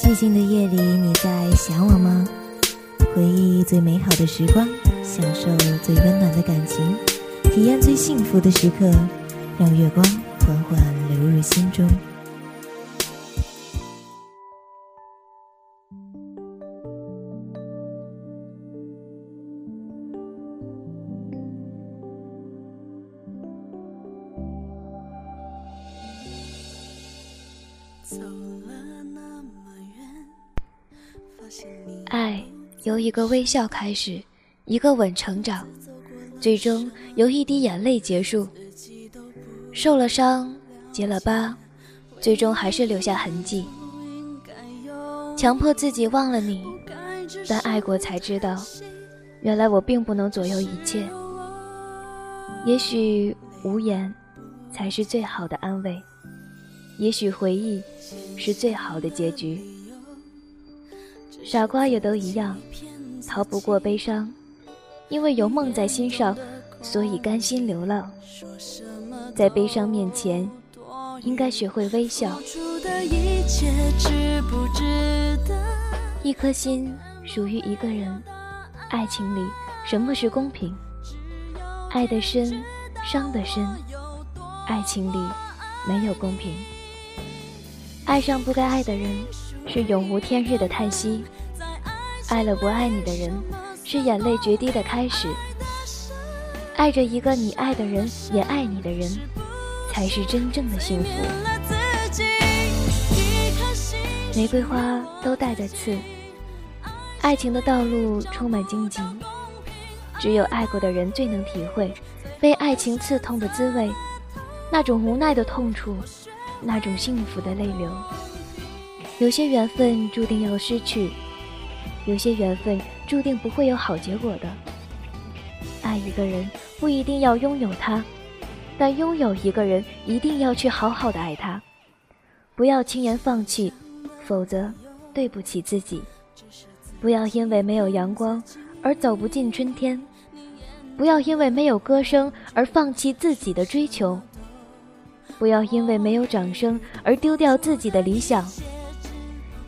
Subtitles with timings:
[0.00, 2.26] 寂静的夜里，你在想我吗？
[3.14, 4.66] 回忆最美好的时光，
[5.04, 6.96] 享受最温暖的感情，
[7.44, 8.90] 体验最幸福的时刻，
[9.58, 10.02] 让月光
[10.46, 11.86] 缓缓流入心中。
[32.06, 32.44] 爱
[32.84, 34.22] 由一个微笑开始，
[34.64, 35.66] 一个吻成长，
[36.40, 38.46] 最终由一滴眼泪结束。
[39.72, 40.54] 受了伤，
[40.92, 41.56] 结了疤，
[42.20, 43.64] 最终还是留下痕迹。
[45.36, 46.62] 强迫自己忘了你，
[47.48, 48.60] 但爱过才知道，
[49.40, 51.08] 原来我并不能左右一切。
[52.66, 54.12] 也许无言
[54.72, 56.00] 才是最好的安慰，
[56.98, 57.82] 也许回忆
[58.36, 59.60] 是最好的结局。
[61.44, 62.56] 傻瓜也都一样，
[63.26, 64.32] 逃不过悲伤，
[65.08, 66.36] 因为有梦在心上，
[66.80, 68.08] 所以甘心流浪。
[69.34, 70.48] 在悲伤面前，
[71.22, 72.38] 应该学会微笑。
[76.22, 78.22] 一颗心属于一个人，
[78.90, 79.44] 爱情里
[79.84, 80.72] 什么是公平？
[81.90, 82.62] 爱的深，
[83.04, 83.66] 伤的深，
[84.68, 85.18] 爱情里
[85.88, 86.52] 没有公平。
[88.04, 89.10] 爱上不该爱的人。
[89.66, 91.22] 是永无天日的叹息，
[92.30, 93.42] 爱了不爱你的人，
[93.84, 95.28] 是眼泪决堤的开始。
[96.76, 99.10] 爱着一个你爱的人，也爱你的人，
[99.92, 101.10] 才是真正的幸福。
[104.36, 105.98] 玫瑰花都带着刺，
[107.20, 109.02] 爱情的道路充满荆棘，
[110.20, 111.92] 只有爱过的人最能体会
[112.38, 113.90] 被爱情刺痛的滋味，
[114.70, 115.96] 那种无奈的痛楚，
[116.62, 117.90] 那种幸福的泪流。
[119.18, 121.10] 有些缘分注定要失去，
[122.06, 124.48] 有些缘分注定不会有好结果的。
[125.82, 126.48] 爱一个人
[126.78, 128.02] 不一定要拥有他，
[128.78, 131.60] 但拥有一个人一定要去好好的爱他，
[132.54, 133.72] 不要轻言放弃，
[134.24, 134.72] 否则
[135.12, 136.02] 对不起自己。
[137.00, 138.42] 不要因为没有阳光
[138.82, 140.00] 而走不进春天，
[140.96, 144.20] 不要因为没有歌声而放弃自己的追求，
[145.38, 148.46] 不要因为没有掌声而丢掉自己的理想。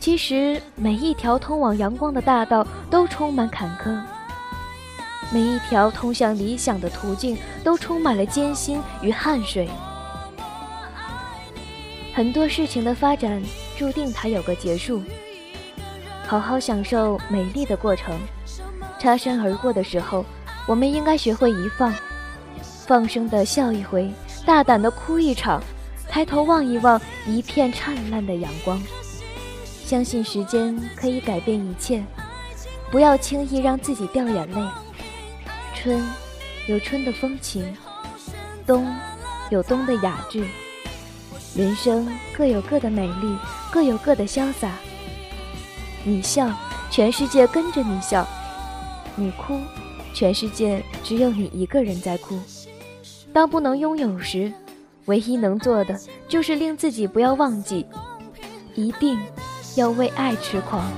[0.02, 3.96] 其实每一条通往阳光的大道都充满坎坷，
[5.32, 9.70] 每一条通向理想的途径都充满了艰辛与汗水。
[12.12, 13.40] 很多事情的发展
[13.78, 15.00] 注定它有个结束，
[16.26, 18.18] 好好享受美丽的过程。
[18.98, 20.24] 擦身而过的时候，
[20.66, 21.94] 我们应该学会遗放，
[22.88, 24.10] 放声的笑一回，
[24.44, 25.62] 大胆的哭一场，
[26.08, 28.82] 抬头望一望一片灿烂的阳光。
[29.92, 32.02] 相信时间可以改变一切，
[32.90, 34.66] 不要轻易让自己掉眼泪。
[35.74, 36.02] 春
[36.66, 37.76] 有春的风情，
[38.66, 38.90] 冬
[39.50, 40.46] 有冬的雅致。
[41.54, 43.36] 人生各有各的美丽，
[43.70, 44.70] 各有各的潇洒。
[46.04, 46.50] 你笑，
[46.90, 48.24] 全世界跟着你笑；
[49.14, 49.60] 你哭，
[50.14, 52.40] 全世界只有你一个人在哭。
[53.30, 54.50] 当不能拥有时，
[55.04, 57.84] 唯一能做的就是令自己不要忘记，
[58.74, 59.20] 一定。
[59.74, 60.92] 要为爱痴狂。